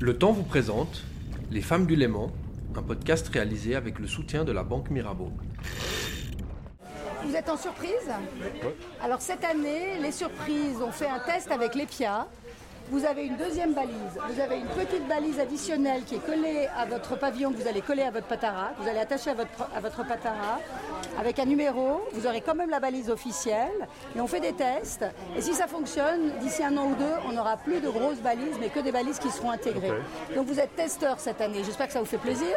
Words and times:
Le 0.00 0.18
temps 0.18 0.32
vous 0.32 0.42
présente 0.42 1.02
Les 1.50 1.62
Femmes 1.62 1.86
du 1.86 1.96
Léman, 1.96 2.30
un 2.76 2.82
podcast 2.82 3.28
réalisé 3.28 3.74
avec 3.74 3.98
le 3.98 4.06
soutien 4.06 4.44
de 4.44 4.52
la 4.52 4.62
Banque 4.62 4.90
Mirabeau. 4.90 5.32
Vous 7.24 7.34
êtes 7.34 7.48
en 7.48 7.56
surprise? 7.56 8.10
Alors 9.02 9.20
cette 9.20 9.44
année, 9.44 9.98
les 10.00 10.12
surprises 10.12 10.80
ont 10.82 10.92
fait 10.92 11.08
un 11.08 11.20
test 11.20 11.50
avec 11.50 11.74
l'EPIA. 11.74 12.26
Vous 12.90 13.04
avez 13.04 13.24
une 13.26 13.36
deuxième 13.36 13.74
balise. 13.74 14.18
Vous 14.30 14.40
avez 14.40 14.58
une 14.58 14.66
petite 14.66 15.06
balise 15.08 15.40
additionnelle 15.40 16.04
qui 16.04 16.14
est 16.14 16.24
collée 16.24 16.68
à 16.76 16.86
votre 16.86 17.18
pavillon 17.18 17.52
que 17.52 17.56
vous 17.56 17.66
allez 17.66 17.80
coller 17.80 18.02
à 18.02 18.12
votre 18.12 18.28
patara. 18.28 18.72
Vous 18.78 18.88
allez 18.88 19.00
attacher 19.00 19.30
à 19.30 19.34
votre, 19.34 19.68
à 19.74 19.80
votre 19.80 20.06
patara 20.06 20.60
avec 21.18 21.38
un 21.40 21.46
numéro. 21.46 22.00
Vous 22.12 22.26
aurez 22.26 22.40
quand 22.40 22.54
même 22.54 22.70
la 22.70 22.78
balise 22.78 23.10
officielle. 23.10 23.88
Et 24.14 24.20
on 24.20 24.28
fait 24.28 24.40
des 24.40 24.52
tests. 24.52 25.04
Et 25.36 25.40
si 25.40 25.54
ça 25.54 25.66
fonctionne, 25.66 26.38
d'ici 26.38 26.62
un 26.62 26.76
an 26.76 26.90
ou 26.90 26.94
deux, 26.94 27.14
on 27.26 27.32
n'aura 27.32 27.56
plus 27.56 27.80
de 27.80 27.88
grosses 27.88 28.20
balises, 28.20 28.56
mais 28.60 28.68
que 28.68 28.80
des 28.80 28.92
balises 28.92 29.18
qui 29.18 29.30
seront 29.30 29.50
intégrées. 29.50 30.00
Donc 30.34 30.46
vous 30.46 30.60
êtes 30.60 30.76
testeur 30.76 31.18
cette 31.18 31.40
année. 31.40 31.64
J'espère 31.64 31.88
que 31.88 31.92
ça 31.92 32.00
vous 32.00 32.06
fait 32.06 32.18
plaisir. 32.18 32.56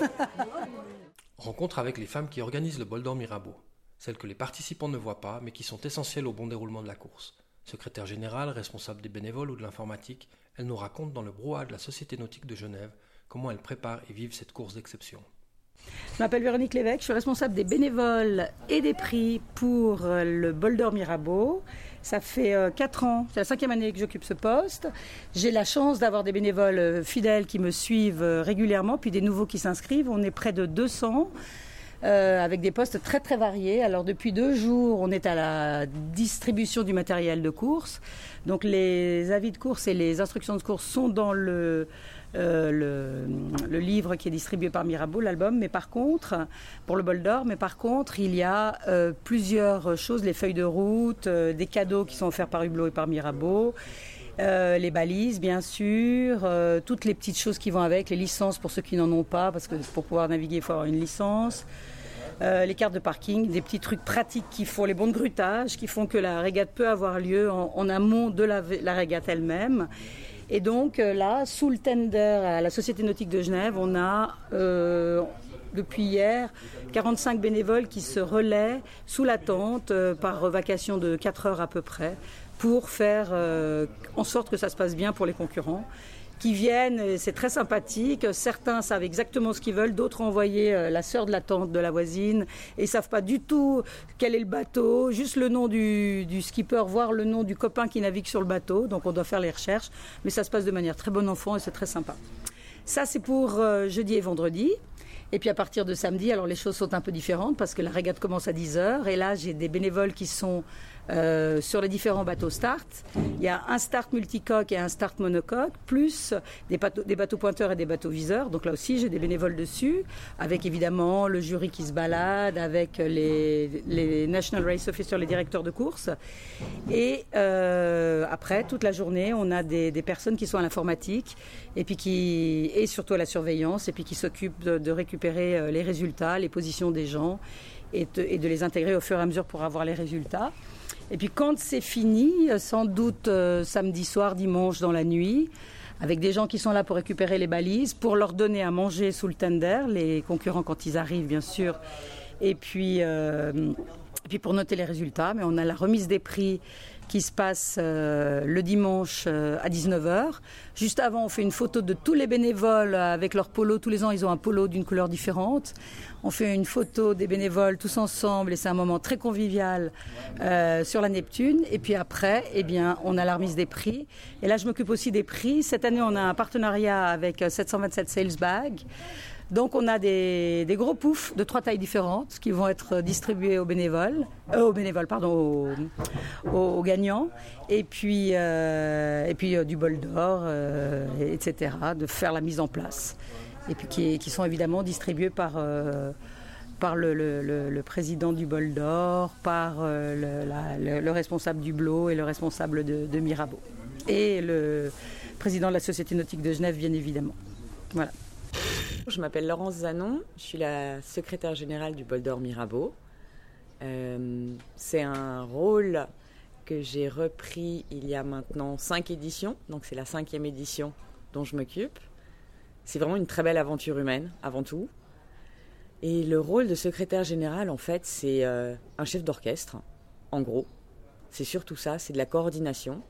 Rencontre 1.38 1.78
avec 1.78 1.96
les 1.96 2.06
femmes 2.06 2.28
qui 2.28 2.42
organisent 2.42 2.78
le 2.78 2.84
bol 2.84 3.02
d'or 3.02 3.16
Mirabeau. 3.16 3.54
Celles 3.98 4.18
que 4.18 4.26
les 4.26 4.34
participants 4.34 4.88
ne 4.88 4.98
voient 4.98 5.20
pas, 5.20 5.40
mais 5.42 5.50
qui 5.50 5.62
sont 5.62 5.80
essentielles 5.80 6.26
au 6.26 6.32
bon 6.32 6.46
déroulement 6.46 6.82
de 6.82 6.88
la 6.88 6.94
course. 6.94 7.34
Secrétaire 7.64 8.06
générale, 8.06 8.48
responsable 8.48 9.02
des 9.02 9.08
bénévoles 9.08 9.50
ou 9.50 9.56
de 9.56 9.62
l'informatique, 9.62 10.28
elle 10.56 10.66
nous 10.66 10.76
raconte 10.76 11.12
dans 11.12 11.22
le 11.22 11.30
brouhaha 11.30 11.64
de 11.64 11.72
la 11.72 11.78
Société 11.78 12.16
nautique 12.16 12.46
de 12.46 12.54
Genève 12.54 12.92
comment 13.28 13.50
elle 13.50 13.58
prépare 13.58 14.00
et 14.10 14.12
vive 14.12 14.34
cette 14.34 14.52
course 14.52 14.74
d'exception. 14.74 15.22
Je 16.14 16.22
m'appelle 16.22 16.42
Véronique 16.42 16.74
Lévesque, 16.74 17.00
je 17.00 17.04
suis 17.04 17.12
responsable 17.12 17.54
des 17.54 17.64
bénévoles 17.64 18.48
et 18.68 18.80
des 18.80 18.94
prix 18.94 19.40
pour 19.54 20.04
euh, 20.04 20.24
le 20.24 20.52
Bol 20.52 20.76
d'Or 20.76 20.92
Mirabeau. 20.92 21.62
Ça 22.02 22.20
fait 22.20 22.54
4 22.76 23.04
euh, 23.04 23.06
ans, 23.06 23.26
c'est 23.32 23.40
la 23.40 23.44
cinquième 23.44 23.70
année 23.70 23.92
que 23.92 23.98
j'occupe 23.98 24.24
ce 24.24 24.34
poste. 24.34 24.88
J'ai 25.34 25.50
la 25.50 25.64
chance 25.64 25.98
d'avoir 25.98 26.24
des 26.24 26.32
bénévoles 26.32 26.78
euh, 26.78 27.02
fidèles 27.02 27.46
qui 27.46 27.58
me 27.58 27.70
suivent 27.70 28.22
régulièrement, 28.22 28.98
puis 28.98 29.10
des 29.10 29.20
nouveaux 29.20 29.46
qui 29.46 29.58
s'inscrivent. 29.58 30.10
On 30.10 30.22
est 30.22 30.30
près 30.30 30.52
de 30.52 30.66
200. 30.66 31.30
Euh, 32.04 32.44
avec 32.44 32.60
des 32.60 32.72
postes 32.72 33.00
très 33.00 33.20
très 33.20 33.36
variés. 33.36 33.84
Alors 33.84 34.02
depuis 34.02 34.32
deux 34.32 34.56
jours, 34.56 35.00
on 35.00 35.12
est 35.12 35.24
à 35.24 35.36
la 35.36 35.86
distribution 35.86 36.82
du 36.82 36.92
matériel 36.92 37.42
de 37.42 37.50
course. 37.50 38.00
Donc 38.44 38.64
les 38.64 39.30
avis 39.30 39.52
de 39.52 39.58
course 39.58 39.86
et 39.86 39.94
les 39.94 40.20
instructions 40.20 40.56
de 40.56 40.62
course 40.62 40.84
sont 40.84 41.08
dans 41.08 41.32
le, 41.32 41.86
euh, 42.34 43.28
le, 43.70 43.78
livre 43.78 44.16
qui 44.16 44.26
est 44.26 44.32
distribué 44.32 44.68
par 44.68 44.84
Mirabeau, 44.84 45.20
l'album. 45.20 45.56
Mais 45.56 45.68
par 45.68 45.90
contre, 45.90 46.48
pour 46.86 46.96
le 46.96 47.04
bol 47.04 47.22
d'or, 47.22 47.44
mais 47.44 47.54
par 47.54 47.76
contre, 47.76 48.18
il 48.18 48.34
y 48.34 48.42
a 48.42 48.78
euh, 48.88 49.12
plusieurs 49.22 49.96
choses, 49.96 50.24
les 50.24 50.32
feuilles 50.32 50.54
de 50.54 50.64
route, 50.64 51.28
des 51.28 51.66
cadeaux 51.66 52.04
qui 52.04 52.16
sont 52.16 52.26
offerts 52.26 52.48
par 52.48 52.64
Hublot 52.64 52.88
et 52.88 52.90
par 52.90 53.06
Mirabeau. 53.06 53.74
Les 54.38 54.90
balises, 54.90 55.40
bien 55.40 55.60
sûr, 55.60 56.48
toutes 56.84 57.04
les 57.04 57.14
petites 57.14 57.38
choses 57.38 57.58
qui 57.58 57.70
vont 57.70 57.80
avec, 57.80 58.10
les 58.10 58.16
licences 58.16 58.58
pour 58.58 58.70
ceux 58.70 58.82
qui 58.82 58.96
n'en 58.96 59.10
ont 59.12 59.24
pas, 59.24 59.52
parce 59.52 59.68
que 59.68 59.76
pour 59.94 60.04
pouvoir 60.04 60.28
naviguer, 60.28 60.56
il 60.56 60.62
faut 60.62 60.72
avoir 60.72 60.86
une 60.86 61.00
licence. 61.00 61.64
Euh, 62.42 62.64
les 62.64 62.74
cartes 62.74 62.94
de 62.94 62.98
parking, 62.98 63.48
des 63.48 63.60
petits 63.60 63.78
trucs 63.78 64.04
pratiques 64.04 64.48
qui 64.50 64.64
font 64.64 64.84
les 64.84 64.94
bons 64.94 65.06
de 65.06 65.12
grutage, 65.12 65.76
qui 65.76 65.86
font 65.86 66.06
que 66.06 66.18
la 66.18 66.40
régate 66.40 66.70
peut 66.74 66.88
avoir 66.88 67.20
lieu 67.20 67.50
en, 67.50 67.88
amont 67.88 68.30
de 68.30 68.42
la, 68.42 68.62
régate 68.94 69.28
elle-même. 69.28 69.88
Et 70.50 70.60
donc 70.60 70.98
euh, 70.98 71.14
là, 71.14 71.46
sous 71.46 71.70
le 71.70 71.78
tender 71.78 72.18
à 72.18 72.60
la 72.60 72.70
Société 72.70 73.04
nautique 73.04 73.28
de 73.28 73.42
Genève, 73.42 73.74
on 73.78 73.94
a 73.94 74.34
euh, 74.52 75.22
depuis 75.74 76.02
hier 76.02 76.52
45 76.92 77.40
bénévoles 77.40 77.86
qui 77.86 78.00
se 78.00 78.18
relaient 78.18 78.80
sous 79.06 79.24
la 79.24 79.38
tente 79.38 79.92
par 80.20 80.50
vacation 80.50 80.98
de 80.98 81.16
4 81.16 81.46
heures 81.46 81.60
à 81.60 81.68
peu 81.68 81.80
près 81.80 82.16
pour 82.62 82.90
faire 82.90 83.34
en 84.16 84.22
sorte 84.22 84.48
que 84.48 84.56
ça 84.56 84.68
se 84.68 84.76
passe 84.76 84.94
bien 84.94 85.12
pour 85.12 85.26
les 85.26 85.32
concurrents 85.32 85.84
qui 86.42 86.54
viennent, 86.54 87.18
c'est 87.18 87.32
très 87.32 87.50
sympathique. 87.50 88.26
Certains 88.32 88.82
savent 88.82 89.04
exactement 89.04 89.52
ce 89.52 89.60
qu'ils 89.60 89.74
veulent, 89.74 89.94
d'autres 89.94 90.22
ont 90.22 90.26
envoyé 90.26 90.74
euh, 90.74 90.90
la 90.90 91.02
sœur 91.02 91.24
de 91.24 91.30
la 91.30 91.40
tante 91.40 91.70
de 91.70 91.78
la 91.78 91.92
voisine 91.92 92.46
et 92.78 92.88
savent 92.88 93.08
pas 93.08 93.20
du 93.20 93.38
tout 93.38 93.82
quel 94.18 94.34
est 94.34 94.40
le 94.40 94.44
bateau, 94.44 95.12
juste 95.12 95.36
le 95.36 95.48
nom 95.48 95.68
du, 95.68 96.42
skipper, 96.42 96.82
voire 96.84 97.12
le 97.12 97.22
nom 97.22 97.44
du 97.44 97.54
copain 97.54 97.86
qui 97.86 98.00
navigue 98.00 98.26
sur 98.26 98.40
le 98.40 98.46
bateau. 98.46 98.88
Donc 98.88 99.06
on 99.06 99.12
doit 99.12 99.22
faire 99.22 99.38
les 99.38 99.52
recherches, 99.52 99.90
mais 100.24 100.30
ça 100.30 100.42
se 100.42 100.50
passe 100.50 100.64
de 100.64 100.72
manière 100.72 100.96
très 100.96 101.12
bon 101.12 101.28
enfant 101.28 101.54
et 101.54 101.60
c'est 101.60 101.70
très 101.70 101.86
sympa. 101.86 102.16
Ça 102.84 103.06
c'est 103.06 103.20
pour 103.20 103.60
euh, 103.60 103.88
jeudi 103.88 104.14
et 104.14 104.20
vendredi. 104.20 104.72
Et 105.30 105.38
puis 105.38 105.48
à 105.48 105.54
partir 105.54 105.84
de 105.84 105.94
samedi, 105.94 106.32
alors 106.32 106.48
les 106.48 106.56
choses 106.56 106.76
sont 106.76 106.92
un 106.92 107.00
peu 107.00 107.12
différentes 107.12 107.56
parce 107.56 107.72
que 107.72 107.82
la 107.82 107.90
régate 107.90 108.18
commence 108.18 108.48
à 108.48 108.52
10h. 108.52 109.06
Et 109.06 109.14
là, 109.16 109.36
j'ai 109.36 109.54
des 109.54 109.68
bénévoles 109.68 110.12
qui 110.12 110.26
sont 110.26 110.62
euh, 111.10 111.60
sur 111.60 111.80
les 111.80 111.88
différents 111.88 112.22
bateaux 112.22 112.48
start. 112.48 112.86
Il 113.16 113.42
y 113.42 113.48
a 113.48 113.62
un 113.68 113.78
start 113.78 114.12
multicoque 114.12 114.70
et 114.70 114.78
un 114.78 114.88
start 114.88 115.18
monocoque, 115.18 115.72
plus 115.84 116.32
des 116.70 116.78
bateaux, 116.78 117.36
pointeurs 117.36 117.72
et 117.72 117.76
des 117.76 117.86
bateaux 117.86 118.08
viseurs. 118.08 118.50
Donc 118.50 118.64
là 118.64 118.72
aussi, 118.72 118.98
j'ai 118.98 119.08
des 119.08 119.18
bénévoles 119.18 119.56
dessus, 119.56 120.04
avec 120.38 120.64
évidemment 120.64 121.26
le 121.26 121.40
jury 121.40 121.70
qui 121.70 121.82
se 121.82 121.92
balade, 121.92 122.56
avec 122.56 122.98
les, 122.98 124.26
National 124.28 124.64
Race 124.64 124.86
Officers, 124.86 125.18
les 125.18 125.26
directeurs 125.26 125.64
de 125.64 125.70
course. 125.70 126.08
Et 126.90 127.24
euh, 127.34 128.24
après, 128.30 128.62
toute 128.64 128.84
la 128.84 128.92
journée, 128.92 129.34
on 129.34 129.50
a 129.50 129.62
des, 129.62 129.90
personnes 130.02 130.36
qui 130.36 130.46
sont 130.46 130.58
à 130.58 130.62
l'informatique 130.62 131.36
et 131.76 131.84
puis 131.84 131.96
qui 131.96 132.70
et 132.74 132.86
surtout 132.86 133.14
à 133.14 133.18
la 133.18 133.26
surveillance 133.26 133.88
et 133.88 133.92
puis 133.92 134.04
qui 134.04 134.14
s'occupent 134.14 134.62
de, 134.62 134.78
de 134.78 134.90
récupérer 134.90 135.56
euh, 135.56 135.70
les 135.70 135.82
résultats, 135.82 136.38
les 136.38 136.48
positions 136.48 136.90
des 136.90 137.06
gens 137.06 137.38
et 137.92 138.06
de, 138.14 138.48
les 138.48 138.62
intégrer 138.62 138.94
au 138.94 139.00
fur 139.00 139.18
et 139.18 139.22
à 139.22 139.26
mesure 139.26 139.44
pour 139.44 139.62
avoir 139.62 139.84
les 139.84 139.94
résultats. 139.94 140.52
Et 141.10 141.16
puis 141.16 141.28
quand 141.28 141.58
c'est 141.58 141.80
fini, 141.80 142.32
euh, 142.50 142.58
sans 142.58 142.84
doute 142.84 143.28
euh, 143.28 143.64
samedi 143.64 144.04
soir, 144.04 144.34
dimanche 144.34 144.80
dans 144.80 144.92
la 144.92 145.04
nuit, 145.04 145.50
avec 146.00 146.20
des 146.20 146.32
gens 146.32 146.46
qui 146.46 146.58
sont 146.58 146.72
là 146.72 146.84
pour 146.84 146.96
récupérer 146.96 147.38
les 147.38 147.46
balises, 147.46 147.94
pour 147.94 148.16
leur 148.16 148.32
donner 148.32 148.62
à 148.62 148.70
manger 148.70 149.12
sous 149.12 149.28
le 149.28 149.34
tender, 149.34 149.82
les 149.88 150.22
concurrents 150.22 150.62
quand 150.62 150.86
ils 150.86 150.98
arrivent 150.98 151.26
bien 151.26 151.40
sûr, 151.40 151.78
et 152.40 152.56
puis, 152.56 152.98
et 152.98 153.52
puis 154.28 154.40
pour 154.40 154.52
noter 154.52 154.74
les 154.74 154.84
résultats. 154.84 155.32
Mais 155.32 155.44
on 155.44 155.56
a 155.58 155.64
la 155.64 155.74
remise 155.74 156.08
des 156.08 156.18
prix 156.18 156.60
qui 157.12 157.20
se 157.20 157.30
passe 157.30 157.76
euh, 157.78 158.42
le 158.46 158.62
dimanche 158.62 159.24
euh, 159.26 159.58
à 159.62 159.68
19h. 159.68 160.30
Juste 160.74 160.98
avant, 160.98 161.26
on 161.26 161.28
fait 161.28 161.42
une 161.42 161.50
photo 161.50 161.82
de 161.82 161.92
tous 161.92 162.14
les 162.14 162.26
bénévoles 162.26 162.94
avec 162.94 163.34
leur 163.34 163.50
polo. 163.50 163.76
Tous 163.76 163.90
les 163.90 164.02
ans, 164.02 164.10
ils 164.10 164.24
ont 164.24 164.30
un 164.30 164.38
polo 164.38 164.66
d'une 164.66 164.86
couleur 164.86 165.10
différente. 165.10 165.74
On 166.22 166.30
fait 166.30 166.54
une 166.54 166.64
photo 166.64 167.12
des 167.12 167.26
bénévoles 167.26 167.76
tous 167.76 167.98
ensemble 167.98 168.54
et 168.54 168.56
c'est 168.56 168.70
un 168.70 168.74
moment 168.74 168.98
très 168.98 169.18
convivial 169.18 169.92
euh, 170.40 170.84
sur 170.84 171.02
la 171.02 171.10
Neptune. 171.10 171.60
Et 171.70 171.78
puis 171.78 171.94
après, 171.96 172.44
eh 172.54 172.62
bien, 172.62 172.96
on 173.04 173.18
a 173.18 173.26
la 173.26 173.34
remise 173.34 173.56
des 173.56 173.66
prix. 173.66 174.06
Et 174.40 174.48
là, 174.48 174.56
je 174.56 174.64
m'occupe 174.64 174.88
aussi 174.88 175.12
des 175.12 175.22
prix. 175.22 175.62
Cette 175.62 175.84
année, 175.84 176.00
on 176.00 176.16
a 176.16 176.22
un 176.22 176.32
partenariat 176.32 177.08
avec 177.08 177.44
727 177.46 178.08
Sales 178.08 178.36
Bag. 178.40 178.86
Donc 179.52 179.74
on 179.74 179.86
a 179.86 179.98
des, 179.98 180.66
gros 180.70 180.94
poufs 180.94 181.36
de 181.36 181.44
trois 181.44 181.60
tailles 181.60 181.78
différentes 181.78 182.38
qui 182.40 182.50
vont 182.50 182.68
être 182.68 183.02
distribués 183.02 183.58
aux 183.58 183.66
bénévoles, 183.66 184.26
euh, 184.54 184.68
aux 184.68 184.72
bénévoles, 184.72 185.06
pardon, 185.06 185.74
aux, 186.52 186.82
gagnants, 186.82 187.28
et 187.68 187.84
puis, 187.84 188.30
euh, 188.34 189.26
et 189.26 189.34
puis 189.34 189.56
euh, 189.56 189.64
du 189.64 189.76
bol 189.76 189.98
d'or, 189.98 190.46
etc., 191.20 191.76
de 191.96 192.06
faire 192.06 192.32
la 192.32 192.40
mise 192.40 192.60
en 192.60 192.68
place, 192.68 193.16
et 193.68 193.74
puis 193.74 194.18
qui, 194.18 194.30
sont 194.30 194.44
évidemment 194.44 194.82
distribués 194.82 195.30
par 195.30 195.52
par 196.80 196.96
le, 196.96 197.80
président 197.84 198.32
du 198.32 198.44
bol 198.44 198.74
d'or, 198.74 199.30
par 199.42 199.76
le, 199.80 201.10
responsable 201.10 201.60
du 201.60 201.72
Blot 201.72 202.10
et 202.10 202.14
le 202.14 202.24
responsable 202.24 202.84
de, 202.84 203.06
de 203.06 203.20
Mirabeau. 203.20 203.60
Et 204.08 204.40
le 204.40 204.90
président 205.38 205.68
de 205.68 205.74
la 205.74 205.80
Société 205.80 206.14
nautique 206.14 206.42
de 206.42 206.52
Genève, 206.52 206.76
bien 206.76 206.92
évidemment. 206.92 207.34
Voilà. 207.94 208.10
Je 209.08 209.20
m'appelle 209.20 209.46
Laurence 209.46 209.74
Zanon, 209.74 210.20
je 210.36 210.42
suis 210.42 210.58
la 210.58 211.02
secrétaire 211.02 211.54
générale 211.54 211.94
du 211.94 212.04
Bol 212.04 212.22
d'Or 212.22 212.38
Mirabeau. 212.38 212.94
Euh, 213.82 214.54
c'est 214.76 215.02
un 215.02 215.42
rôle 215.42 216.06
que 216.64 216.80
j'ai 216.80 217.08
repris 217.08 217.84
il 217.90 218.06
y 218.06 218.14
a 218.14 218.22
maintenant 218.22 218.78
cinq 218.78 219.10
éditions, 219.10 219.56
donc 219.68 219.84
c'est 219.84 219.96
la 219.96 220.04
cinquième 220.04 220.46
édition 220.46 220.92
dont 221.32 221.44
je 221.44 221.56
m'occupe. 221.56 221.98
C'est 222.84 222.98
vraiment 222.98 223.16
une 223.16 223.26
très 223.26 223.42
belle 223.42 223.58
aventure 223.58 223.98
humaine, 223.98 224.30
avant 224.42 224.62
tout. 224.62 224.88
Et 226.02 226.24
le 226.24 226.40
rôle 226.40 226.66
de 226.66 226.74
secrétaire 226.74 227.24
général, 227.24 227.70
en 227.70 227.76
fait, 227.76 228.04
c'est 228.04 228.44
euh, 228.44 228.74
un 228.98 229.04
chef 229.04 229.22
d'orchestre, 229.24 229.76
en 230.30 230.42
gros. 230.42 230.66
C'est 231.30 231.44
surtout 231.44 231.76
ça, 231.76 231.98
c'est 231.98 232.12
de 232.12 232.18
la 232.18 232.26
coordination, 232.26 233.02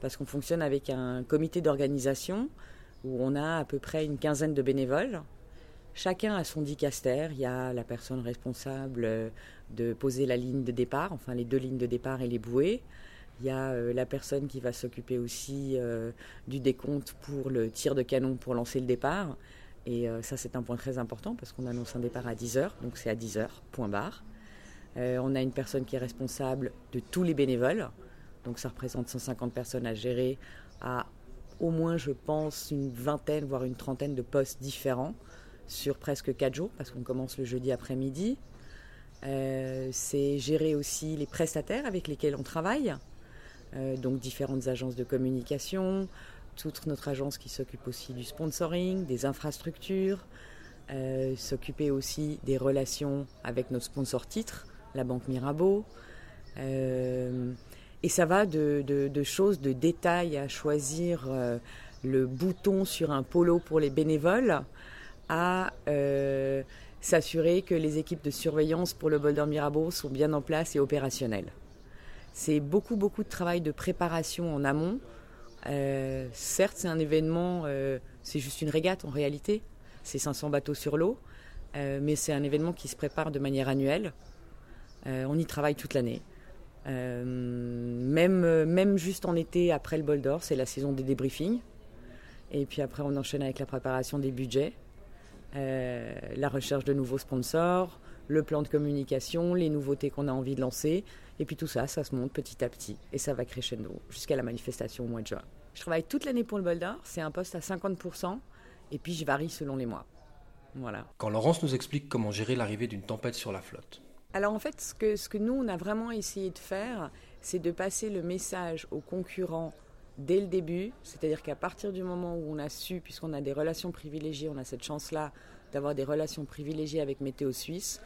parce 0.00 0.16
qu'on 0.16 0.26
fonctionne 0.26 0.62
avec 0.62 0.90
un 0.90 1.22
comité 1.22 1.60
d'organisation 1.60 2.48
où 3.04 3.22
on 3.22 3.34
a 3.36 3.58
à 3.58 3.64
peu 3.64 3.78
près 3.78 4.04
une 4.04 4.18
quinzaine 4.18 4.54
de 4.54 4.62
bénévoles. 4.62 5.22
Chacun 5.94 6.34
a 6.34 6.44
son 6.44 6.62
dicaster. 6.62 7.28
Il 7.32 7.38
y 7.38 7.46
a 7.46 7.72
la 7.72 7.84
personne 7.84 8.20
responsable 8.20 9.04
euh, 9.04 9.28
de 9.70 9.92
poser 9.92 10.26
la 10.26 10.36
ligne 10.36 10.64
de 10.64 10.72
départ, 10.72 11.12
enfin 11.12 11.34
les 11.34 11.44
deux 11.44 11.56
lignes 11.56 11.78
de 11.78 11.86
départ 11.86 12.22
et 12.22 12.28
les 12.28 12.38
bouées. 12.38 12.82
Il 13.40 13.46
y 13.46 13.50
a 13.50 13.70
euh, 13.70 13.92
la 13.92 14.06
personne 14.06 14.46
qui 14.46 14.60
va 14.60 14.72
s'occuper 14.72 15.18
aussi 15.18 15.76
euh, 15.76 16.12
du 16.46 16.60
décompte 16.60 17.14
pour 17.22 17.50
le 17.50 17.70
tir 17.70 17.94
de 17.94 18.02
canon 18.02 18.36
pour 18.36 18.54
lancer 18.54 18.80
le 18.80 18.86
départ. 18.86 19.36
Et 19.86 20.08
ça, 20.20 20.36
c'est 20.36 20.56
un 20.56 20.62
point 20.62 20.76
très 20.76 20.98
important 20.98 21.34
parce 21.34 21.52
qu'on 21.52 21.66
annonce 21.66 21.96
un 21.96 22.00
départ 22.00 22.26
à 22.26 22.34
10 22.34 22.58
heures, 22.58 22.76
donc 22.82 22.98
c'est 22.98 23.08
à 23.08 23.14
10 23.14 23.38
heures, 23.38 23.62
point 23.72 23.88
barre. 23.88 24.22
on 24.94 25.34
a 25.34 25.40
une 25.40 25.52
personne 25.52 25.86
qui 25.86 25.96
est 25.96 25.98
responsable 25.98 26.70
de 26.92 27.00
tous 27.00 27.22
les 27.22 27.32
bénévoles, 27.32 27.88
donc 28.44 28.58
ça 28.58 28.68
représente 28.68 29.08
150 29.08 29.54
personnes 29.54 29.86
à 29.86 29.94
gérer 29.94 30.38
à 30.82 31.06
au 31.60 31.70
moins, 31.70 31.96
je 31.96 32.12
pense, 32.12 32.70
une 32.70 32.90
vingtaine, 32.90 33.46
voire 33.46 33.64
une 33.64 33.74
trentaine 33.74 34.14
de 34.14 34.22
postes 34.22 34.60
différents 34.62 35.14
sur 35.70 35.96
presque 35.96 36.36
quatre 36.36 36.54
jours, 36.54 36.70
parce 36.76 36.90
qu'on 36.90 37.02
commence 37.02 37.38
le 37.38 37.44
jeudi 37.44 37.70
après-midi. 37.70 38.36
Euh, 39.24 39.88
c'est 39.92 40.38
gérer 40.38 40.74
aussi 40.74 41.16
les 41.16 41.26
prestataires 41.26 41.86
avec 41.86 42.08
lesquels 42.08 42.34
on 42.34 42.42
travaille, 42.42 42.94
euh, 43.76 43.96
donc 43.96 44.18
différentes 44.18 44.66
agences 44.66 44.96
de 44.96 45.04
communication, 45.04 46.08
toute 46.56 46.86
notre 46.86 47.06
agence 47.08 47.38
qui 47.38 47.48
s'occupe 47.48 47.86
aussi 47.86 48.12
du 48.14 48.24
sponsoring, 48.24 49.06
des 49.06 49.26
infrastructures, 49.26 50.26
euh, 50.90 51.36
s'occuper 51.36 51.92
aussi 51.92 52.40
des 52.44 52.56
relations 52.56 53.26
avec 53.44 53.70
nos 53.70 53.80
sponsors 53.80 54.26
titres, 54.26 54.66
la 54.94 55.04
Banque 55.04 55.28
Mirabeau. 55.28 55.84
et 56.56 58.08
ça 58.08 58.26
va 58.26 58.44
de, 58.44 59.22
choses, 59.22 59.60
de 59.60 59.72
détails 59.72 60.36
à 60.36 60.48
choisir 60.48 61.28
le 62.02 62.26
bouton 62.26 62.84
sur 62.84 63.12
un 63.12 63.22
polo 63.22 63.60
pour 63.60 63.78
les 63.78 63.90
bénévoles 63.90 64.64
à 65.30 65.72
s'assurer 67.00 67.62
que 67.62 67.74
les 67.74 67.96
équipes 67.96 68.22
de 68.22 68.30
surveillance 68.30 68.92
pour 68.92 69.08
le 69.08 69.18
Boulder 69.18 69.46
Mirabeau 69.46 69.90
sont 69.90 70.10
bien 70.10 70.32
en 70.34 70.42
place 70.42 70.76
et 70.76 70.80
opérationnelles. 70.80 71.52
C'est 72.32 72.60
beaucoup, 72.60 72.96
beaucoup 72.96 73.24
de 73.24 73.28
travail 73.28 73.60
de 73.60 73.72
préparation 73.72 74.54
en 74.54 74.64
amont. 74.64 75.00
Euh, 75.66 76.28
certes, 76.32 76.76
c'est 76.76 76.88
un 76.88 76.98
événement, 76.98 77.62
euh, 77.66 77.98
c'est 78.22 78.38
juste 78.38 78.62
une 78.62 78.70
régate 78.70 79.04
en 79.04 79.10
réalité. 79.10 79.62
C'est 80.02 80.18
500 80.18 80.50
bateaux 80.50 80.74
sur 80.74 80.96
l'eau, 80.96 81.18
euh, 81.76 81.98
mais 82.02 82.16
c'est 82.16 82.32
un 82.32 82.42
événement 82.42 82.72
qui 82.72 82.88
se 82.88 82.96
prépare 82.96 83.30
de 83.30 83.38
manière 83.38 83.68
annuelle. 83.68 84.12
on 85.06 85.38
y 85.38 85.46
travaille 85.46 85.74
toute 85.74 85.94
l'année. 85.94 86.22
même, 86.86 88.64
même 88.64 88.96
juste 88.98 89.24
en 89.24 89.34
été, 89.34 89.72
après 89.72 89.96
le 89.96 90.02
Boulder, 90.02 90.36
c'est 90.40 90.56
la 90.56 90.66
saison 90.66 90.92
des 90.92 91.02
débriefings. 91.02 91.60
Et 92.52 92.66
puis 92.66 92.82
après, 92.82 93.02
on 93.04 93.16
enchaîne 93.16 93.42
avec 93.42 93.58
la 93.58 93.66
préparation 93.66 94.18
des 94.18 94.30
budgets. 94.30 94.72
Euh, 95.56 96.14
la 96.36 96.48
recherche 96.48 96.84
de 96.84 96.92
nouveaux 96.92 97.18
sponsors, 97.18 97.98
le 98.28 98.42
plan 98.42 98.62
de 98.62 98.68
communication, 98.68 99.54
les 99.54 99.68
nouveautés 99.68 100.10
qu'on 100.10 100.28
a 100.28 100.32
envie 100.32 100.54
de 100.54 100.60
lancer. 100.60 101.04
Et 101.38 101.44
puis 101.44 101.56
tout 101.56 101.66
ça, 101.66 101.86
ça 101.86 102.04
se 102.04 102.14
monte 102.14 102.32
petit 102.32 102.64
à 102.64 102.68
petit 102.68 102.96
et 103.12 103.18
ça 103.18 103.34
va 103.34 103.44
crescendo 103.44 103.90
jusqu'à 104.10 104.36
la 104.36 104.42
manifestation 104.42 105.04
au 105.04 105.08
mois 105.08 105.22
de 105.22 105.26
juin. 105.26 105.42
Je 105.74 105.80
travaille 105.80 106.04
toute 106.04 106.24
l'année 106.24 106.44
pour 106.44 106.58
le 106.58 106.64
Boulder, 106.64 106.92
c'est 107.02 107.20
un 107.20 107.30
poste 107.30 107.54
à 107.54 107.60
50% 107.60 108.38
et 108.92 108.98
puis 108.98 109.14
je 109.14 109.24
varie 109.24 109.48
selon 109.48 109.76
les 109.76 109.86
mois. 109.86 110.04
Voilà. 110.74 111.06
Quand 111.18 111.30
Laurence 111.30 111.62
nous 111.62 111.74
explique 111.74 112.08
comment 112.08 112.30
gérer 112.30 112.54
l'arrivée 112.54 112.86
d'une 112.86 113.02
tempête 113.02 113.34
sur 113.34 113.52
la 113.52 113.60
flotte. 113.60 114.02
Alors 114.32 114.52
en 114.52 114.58
fait, 114.60 114.80
ce 114.80 114.94
que, 114.94 115.16
ce 115.16 115.28
que 115.28 115.38
nous, 115.38 115.54
on 115.54 115.66
a 115.66 115.76
vraiment 115.76 116.12
essayé 116.12 116.50
de 116.50 116.58
faire, 116.58 117.10
c'est 117.40 117.58
de 117.58 117.72
passer 117.72 118.10
le 118.10 118.22
message 118.22 118.86
aux 118.92 119.00
concurrents 119.00 119.72
dès 120.20 120.40
le 120.40 120.46
début, 120.46 120.92
c'est-à-dire 121.02 121.42
qu'à 121.42 121.56
partir 121.56 121.92
du 121.92 122.02
moment 122.02 122.36
où 122.36 122.44
on 122.52 122.58
a 122.58 122.68
su, 122.68 123.00
puisqu'on 123.00 123.32
a 123.32 123.40
des 123.40 123.52
relations 123.52 123.90
privilégiées, 123.90 124.48
on 124.48 124.56
a 124.56 124.64
cette 124.64 124.82
chance-là 124.82 125.32
d'avoir 125.72 125.94
des 125.94 126.04
relations 126.04 126.44
privilégiées 126.44 127.00
avec 127.00 127.20
Météo 127.20 127.52
Suisse, 127.52 128.00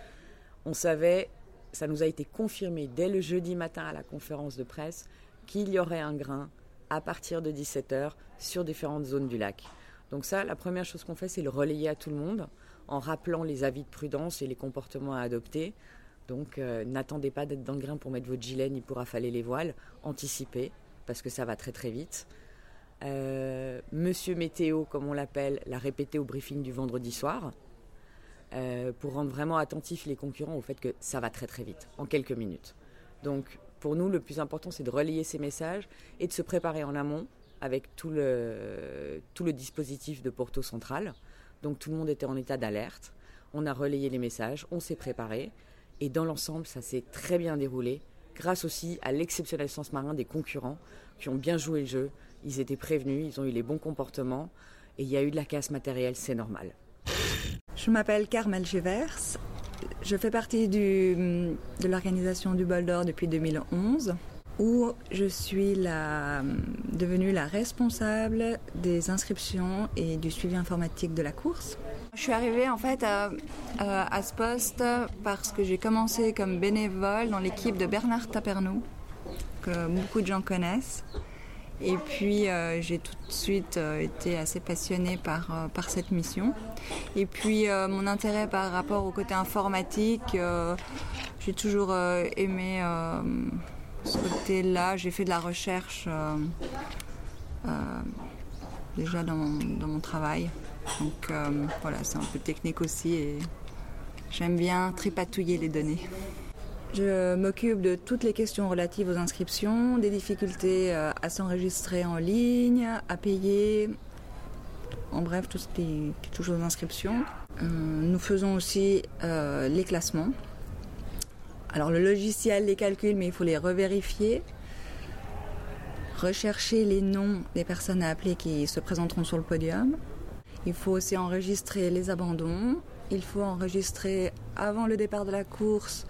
on 0.64 0.74
savait, 0.74 1.28
ça 1.72 1.86
nous 1.86 2.02
a 2.02 2.06
été 2.06 2.24
confirmé 2.24 2.88
dès 2.88 3.08
le 3.08 3.20
jeudi 3.20 3.56
matin 3.56 3.84
à 3.84 3.92
la 3.92 4.02
conférence 4.02 4.56
de 4.56 4.64
presse, 4.64 5.08
qu'il 5.46 5.68
y 5.68 5.78
aurait 5.78 6.00
un 6.00 6.14
grain 6.14 6.48
à 6.90 7.00
partir 7.00 7.42
de 7.42 7.50
17h 7.50 8.12
sur 8.38 8.64
différentes 8.64 9.04
zones 9.04 9.28
du 9.28 9.38
lac. 9.38 9.62
Donc 10.10 10.24
ça, 10.24 10.44
la 10.44 10.56
première 10.56 10.84
chose 10.84 11.04
qu'on 11.04 11.14
fait, 11.14 11.28
c'est 11.28 11.42
le 11.42 11.50
relayer 11.50 11.88
à 11.88 11.94
tout 11.94 12.10
le 12.10 12.16
monde 12.16 12.48
en 12.86 12.98
rappelant 12.98 13.42
les 13.42 13.64
avis 13.64 13.82
de 13.82 13.88
prudence 13.88 14.42
et 14.42 14.46
les 14.46 14.54
comportements 14.54 15.14
à 15.14 15.20
adopter. 15.20 15.74
Donc 16.28 16.58
euh, 16.58 16.84
n'attendez 16.84 17.30
pas 17.30 17.46
d'être 17.46 17.64
dans 17.64 17.74
le 17.74 17.80
grain 17.80 17.96
pour 17.96 18.10
mettre 18.10 18.28
votre 18.28 18.42
gilet 18.42 18.68
ni 18.70 18.80
pour 18.80 18.98
affaler 18.98 19.30
les 19.30 19.42
voiles, 19.42 19.74
anticipez 20.02 20.72
parce 21.06 21.22
que 21.22 21.30
ça 21.30 21.44
va 21.44 21.56
très 21.56 21.72
très 21.72 21.90
vite. 21.90 22.26
Euh, 23.02 23.80
Monsieur 23.92 24.34
Météo, 24.34 24.84
comme 24.84 25.06
on 25.06 25.12
l'appelle, 25.12 25.60
l'a 25.66 25.78
répété 25.78 26.18
au 26.18 26.24
briefing 26.24 26.62
du 26.62 26.72
vendredi 26.72 27.12
soir, 27.12 27.52
euh, 28.54 28.92
pour 28.98 29.14
rendre 29.14 29.30
vraiment 29.30 29.56
attentifs 29.56 30.06
les 30.06 30.16
concurrents 30.16 30.56
au 30.56 30.62
fait 30.62 30.78
que 30.78 30.94
ça 31.00 31.20
va 31.20 31.30
très 31.30 31.46
très 31.46 31.64
vite, 31.64 31.88
en 31.98 32.06
quelques 32.06 32.32
minutes. 32.32 32.74
Donc 33.22 33.58
pour 33.80 33.96
nous, 33.96 34.08
le 34.08 34.20
plus 34.20 34.40
important, 34.40 34.70
c'est 34.70 34.82
de 34.82 34.90
relayer 34.90 35.24
ces 35.24 35.38
messages 35.38 35.88
et 36.20 36.26
de 36.26 36.32
se 36.32 36.42
préparer 36.42 36.84
en 36.84 36.94
amont 36.94 37.26
avec 37.60 37.94
tout 37.96 38.10
le, 38.10 39.20
tout 39.34 39.44
le 39.44 39.52
dispositif 39.52 40.22
de 40.22 40.30
Porto 40.30 40.62
Central. 40.62 41.14
Donc 41.62 41.78
tout 41.78 41.90
le 41.90 41.96
monde 41.96 42.08
était 42.08 42.26
en 42.26 42.36
état 42.36 42.56
d'alerte. 42.56 43.12
On 43.52 43.66
a 43.66 43.72
relayé 43.72 44.08
les 44.08 44.18
messages, 44.18 44.66
on 44.70 44.80
s'est 44.80 44.96
préparé. 44.96 45.52
Et 46.00 46.08
dans 46.08 46.24
l'ensemble, 46.24 46.66
ça 46.66 46.80
s'est 46.82 47.04
très 47.12 47.38
bien 47.38 47.56
déroulé 47.56 48.00
grâce 48.34 48.64
aussi 48.64 48.98
à 49.02 49.12
l'exceptionnel 49.12 49.68
sens 49.68 49.92
marin 49.92 50.14
des 50.14 50.24
concurrents 50.24 50.78
qui 51.18 51.28
ont 51.28 51.34
bien 51.34 51.56
joué 51.56 51.80
le 51.80 51.86
jeu. 51.86 52.10
Ils 52.44 52.60
étaient 52.60 52.76
prévenus, 52.76 53.34
ils 53.34 53.40
ont 53.40 53.44
eu 53.44 53.50
les 53.50 53.62
bons 53.62 53.78
comportements 53.78 54.50
et 54.98 55.02
il 55.02 55.08
y 55.08 55.16
a 55.16 55.22
eu 55.22 55.30
de 55.30 55.36
la 55.36 55.44
casse 55.44 55.70
matérielle, 55.70 56.16
c'est 56.16 56.34
normal. 56.34 56.74
Je 57.76 57.90
m'appelle 57.90 58.28
Carmel 58.28 58.64
Gevers. 58.64 59.38
Je 60.02 60.16
fais 60.16 60.30
partie 60.30 60.68
de 60.68 61.56
l'organisation 61.86 62.54
du 62.54 62.64
Bol 62.64 62.84
d'Or 62.84 63.04
depuis 63.04 63.28
2011 63.28 64.14
où 64.58 64.92
je 65.10 65.24
suis 65.24 65.74
devenue 65.74 67.32
la 67.32 67.46
responsable 67.46 68.58
des 68.74 69.10
inscriptions 69.10 69.88
et 69.96 70.16
du 70.16 70.30
suivi 70.30 70.56
informatique 70.56 71.14
de 71.14 71.22
la 71.22 71.32
course. 71.32 71.76
Je 72.14 72.20
suis 72.20 72.32
arrivée 72.32 72.68
en 72.68 72.78
fait 72.78 73.04
à, 73.04 73.30
ce 74.22 74.32
poste 74.32 74.84
parce 75.22 75.52
que 75.52 75.64
j'ai 75.64 75.78
commencé 75.78 76.32
comme 76.32 76.58
bénévole 76.58 77.30
dans 77.30 77.40
l'équipe 77.40 77.76
de 77.76 77.86
Bernard 77.86 78.28
Tapernou, 78.28 78.82
que 79.62 79.88
beaucoup 79.88 80.20
de 80.20 80.26
gens 80.26 80.42
connaissent. 80.42 81.04
Et 81.80 81.96
puis 81.96 82.48
euh, 82.48 82.80
j'ai 82.80 82.98
tout 82.98 83.14
de 83.26 83.32
suite 83.32 83.76
euh, 83.76 84.00
été 84.00 84.38
assez 84.38 84.60
passionnée 84.60 85.18
euh, 85.26 85.68
par 85.68 85.90
cette 85.90 86.12
mission. 86.12 86.54
Et 87.16 87.26
puis 87.26 87.66
mon 87.88 88.06
intérêt 88.06 88.46
par 88.46 88.70
rapport 88.70 89.04
au 89.04 89.10
côté 89.10 89.34
informatique, 89.34 90.36
j'ai 91.40 91.52
toujours 91.52 91.94
aimé 92.36 92.82
ce 94.04 94.18
côté-là. 94.18 94.96
J'ai 94.96 95.10
fait 95.10 95.24
de 95.24 95.30
la 95.30 95.40
recherche 95.40 96.08
déjà 98.96 99.22
dans 99.22 99.34
mon 99.34 100.00
travail. 100.00 100.50
Donc 101.00 101.30
euh, 101.30 101.66
voilà, 101.82 101.98
c'est 102.02 102.18
un 102.18 102.24
peu 102.32 102.38
technique 102.38 102.80
aussi 102.80 103.14
et 103.14 103.38
j'aime 104.30 104.56
bien 104.56 104.92
tripatouiller 104.96 105.58
les 105.58 105.68
données. 105.68 106.00
Je 106.94 107.34
m'occupe 107.34 107.80
de 107.80 107.96
toutes 107.96 108.22
les 108.22 108.32
questions 108.32 108.68
relatives 108.68 109.08
aux 109.08 109.16
inscriptions, 109.16 109.98
des 109.98 110.10
difficultés 110.10 110.94
euh, 110.94 111.10
à 111.22 111.28
s'enregistrer 111.28 112.04
en 112.04 112.16
ligne, 112.16 112.88
à 113.08 113.16
payer, 113.16 113.90
en 115.10 115.22
bref, 115.22 115.48
tout 115.48 115.58
ce 115.58 115.66
qui, 115.68 116.12
touche 116.30 116.50
aux 116.50 116.62
inscriptions. 116.62 117.24
Euh, 117.62 117.66
nous 117.66 118.18
faisons 118.18 118.54
aussi 118.54 119.02
les 119.22 119.84
classements. 119.84 120.28
Alors 121.74 121.90
le 121.90 121.98
logiciel 121.98 122.66
les 122.66 122.76
calcule, 122.76 123.16
mais 123.16 123.26
il 123.26 123.32
faut 123.32 123.42
les 123.42 123.58
revérifier. 123.58 124.44
Rechercher 126.16 126.84
les 126.84 127.02
noms 127.02 127.42
des 127.56 127.64
personnes 127.64 128.00
à 128.00 128.10
appeler 128.10 128.36
qui 128.36 128.68
se 128.68 128.78
présenteront 128.78 129.24
sur 129.24 129.36
le 129.36 129.42
podium. 129.42 129.96
Il 130.66 130.72
faut 130.72 130.92
aussi 130.92 131.16
enregistrer 131.16 131.90
les 131.90 132.10
abandons. 132.10 132.76
Il 133.10 133.22
faut 133.22 133.42
enregistrer 133.42 134.32
avant 134.54 134.86
le 134.86 134.96
départ 134.96 135.24
de 135.24 135.32
la 135.32 135.42
course 135.42 136.06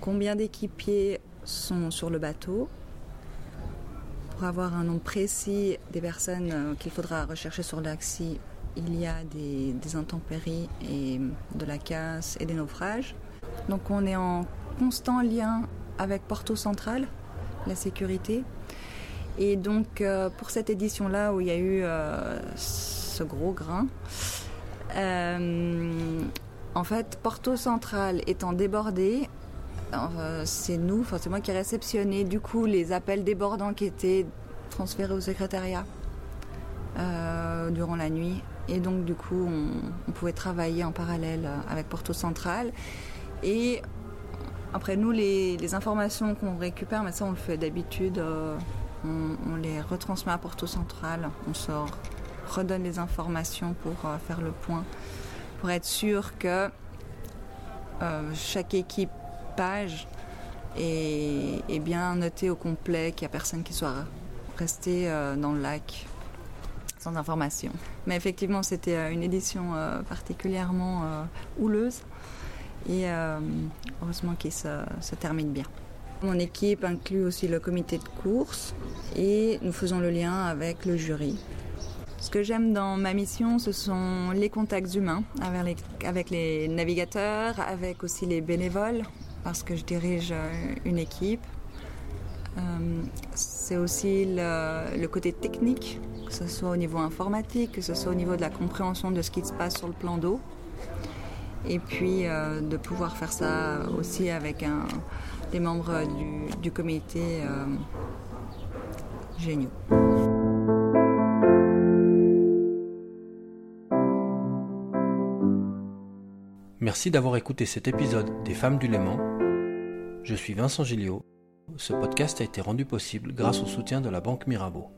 combien 0.00 0.36
d'équipiers 0.36 1.20
sont 1.44 1.90
sur 1.90 2.08
le 2.08 2.18
bateau 2.18 2.70
pour 4.30 4.44
avoir 4.44 4.74
un 4.74 4.84
nombre 4.84 5.00
précis 5.00 5.76
des 5.92 6.00
personnes 6.00 6.50
euh, 6.50 6.74
qu'il 6.74 6.90
faudra 6.90 7.26
rechercher 7.26 7.62
sur 7.62 7.82
l'axi. 7.82 8.40
Il 8.76 8.98
y 8.98 9.06
a 9.06 9.22
des, 9.22 9.96
intempéries 9.96 10.68
et 10.82 11.20
de 11.54 11.64
la 11.66 11.78
casse 11.78 12.36
et 12.40 12.46
des 12.46 12.54
naufrages. 12.54 13.14
Donc 13.68 13.90
on 13.90 14.04
est 14.06 14.16
en 14.16 14.46
constant 14.78 15.20
lien 15.20 15.62
avec 15.98 16.22
Porto 16.22 16.56
Central, 16.56 17.06
la 17.66 17.74
sécurité. 17.74 18.44
Et 19.38 19.56
donc 19.56 20.00
euh, 20.00 20.30
pour 20.30 20.50
cette 20.50 20.70
édition-là 20.70 21.32
où 21.32 21.40
il 21.40 21.48
y 21.48 21.50
a 21.50 21.56
eu 21.56 21.82
euh, 21.82 22.38
ce 22.56 23.24
gros 23.24 23.52
grain. 23.52 23.86
Euh, 24.96 26.20
en 26.74 26.84
fait, 26.84 27.18
Porto 27.22 27.56
Central 27.56 28.20
étant 28.26 28.52
débordé, 28.52 29.28
c'est 30.44 30.76
nous, 30.76 31.02
enfin 31.02 31.18
c'est 31.20 31.30
moi 31.30 31.40
qui 31.40 31.52
ai 31.52 31.54
réceptionné 31.54 32.24
du 32.24 32.40
coup 32.40 32.66
les 32.66 32.90
appels 32.90 33.22
débordants 33.22 33.74
qui 33.74 33.84
étaient 33.84 34.26
transférés 34.70 35.14
au 35.14 35.20
secrétariat 35.20 35.84
durant 37.70 37.94
la 37.94 38.10
nuit. 38.10 38.42
Et 38.68 38.80
donc 38.80 39.04
du 39.04 39.14
coup, 39.14 39.48
on, 40.08 40.12
pouvait 40.12 40.32
travailler 40.32 40.82
en 40.82 40.90
parallèle 40.90 41.48
avec 41.68 41.88
Porto 41.88 42.12
Central. 42.12 42.72
Et 43.44 43.82
après 44.74 44.96
nous, 44.96 45.12
les, 45.12 45.74
informations 45.74 46.34
qu'on 46.34 46.58
récupère, 46.58 47.02
mais 47.02 47.12
ça 47.12 47.24
on 47.24 47.30
le 47.30 47.36
fait 47.36 47.56
d'habitude, 47.56 48.22
on, 49.04 49.36
on, 49.50 49.56
les 49.56 49.80
retransmet 49.80 50.32
à 50.32 50.38
Porto 50.38 50.66
Central. 50.66 51.30
On 51.48 51.54
sort 51.54 51.88
redonne 52.46 52.82
les 52.82 52.98
informations 52.98 53.74
pour 53.82 53.92
euh, 54.04 54.18
faire 54.18 54.40
le 54.40 54.50
point, 54.50 54.84
pour 55.60 55.70
être 55.70 55.84
sûr 55.84 56.36
que 56.38 56.68
euh, 58.02 58.30
chaque 58.34 58.74
équipage 58.74 60.06
est, 60.76 61.62
est, 61.68 61.78
bien 61.78 62.16
noté 62.16 62.50
au 62.50 62.56
complet, 62.56 63.12
qu'il 63.12 63.26
n'y 63.26 63.30
a 63.30 63.32
personne 63.32 63.62
qui 63.62 63.72
soit 63.72 64.04
resté 64.56 65.08
euh, 65.08 65.36
dans 65.36 65.52
le 65.52 65.60
lac 65.60 66.06
sans 66.98 67.16
information. 67.16 67.70
Mais 68.06 68.16
effectivement, 68.16 68.62
c'était 68.62 69.12
une 69.12 69.22
édition 69.22 69.72
particulièrement 70.08 71.26
houleuse 71.60 72.00
et 72.88 73.06
heureusement 74.02 74.34
qu'il 74.34 74.52
se, 74.52 74.68
se 75.00 75.14
termine 75.14 75.50
bien. 75.52 75.64
Mon 76.22 76.38
équipe 76.38 76.84
inclut 76.84 77.24
aussi 77.24 77.48
le 77.48 77.60
comité 77.60 77.98
de 77.98 78.08
course 78.22 78.74
et 79.16 79.58
nous 79.62 79.72
faisons 79.72 79.98
le 79.98 80.10
lien 80.10 80.44
avec 80.46 80.86
le 80.86 80.96
jury. 80.96 81.36
Ce 82.24 82.30
que 82.30 82.42
j'aime 82.42 82.72
dans 82.72 82.96
ma 82.96 83.12
mission, 83.12 83.58
ce 83.58 83.70
sont 83.70 84.30
les 84.34 84.48
contacts 84.48 84.94
humains 84.94 85.22
avec 85.42 86.30
les, 86.30 86.68
navigateurs, 86.68 87.60
avec 87.60 88.02
aussi 88.02 88.24
les 88.24 88.40
bénévoles, 88.40 89.02
parce 89.42 89.62
que 89.62 89.76
je 89.76 89.84
dirige 89.84 90.32
euh, 90.32 90.74
une 90.86 90.96
équipe. 90.96 91.44
Euh, 92.56 93.02
c'est 93.34 93.76
aussi 93.76 94.24
le, 94.26 95.06
côté 95.08 95.34
technique, 95.34 96.00
que 96.26 96.32
ce 96.32 96.46
soit 96.46 96.70
au 96.70 96.76
niveau 96.76 96.96
informatique, 96.96 97.72
que 97.72 97.82
ce 97.82 97.92
soit 97.92 98.12
au 98.12 98.14
niveau 98.14 98.36
de 98.36 98.40
la 98.40 98.48
compréhension 98.48 99.10
de 99.10 99.20
ce 99.20 99.30
qui 99.30 99.44
se 99.44 99.52
passe 99.52 99.76
sur 99.76 99.88
le 99.88 99.92
plan 99.92 100.16
d'eau. 100.16 100.40
Et 101.68 101.78
puis 101.78 102.26
euh, 102.26 102.60
de 102.60 102.76
pouvoir 102.76 103.16
faire 103.16 103.32
ça 103.32 103.80
aussi 103.98 104.30
avec 104.30 104.64
des 105.52 105.60
membres 105.60 106.02
du, 106.62 106.70
comité 106.70 107.42
géniaux. 109.38 109.70
Merci 116.84 117.10
d'avoir 117.10 117.36
écouté 117.36 117.64
cet 117.64 117.88
épisode 117.88 118.42
des 118.44 118.52
Femmes 118.52 118.76
du 118.76 118.88
Léman. 118.88 119.18
Je 120.22 120.34
suis 120.34 120.52
Vincent 120.52 120.84
Gilliot. 120.84 121.24
Ce 121.76 121.94
podcast 121.94 122.42
a 122.42 122.44
été 122.44 122.60
rendu 122.60 122.84
possible 122.84 123.32
grâce 123.32 123.62
au 123.62 123.66
soutien 123.66 124.02
de 124.02 124.10
la 124.10 124.20
Banque 124.20 124.46
Mirabeau. 124.46 124.90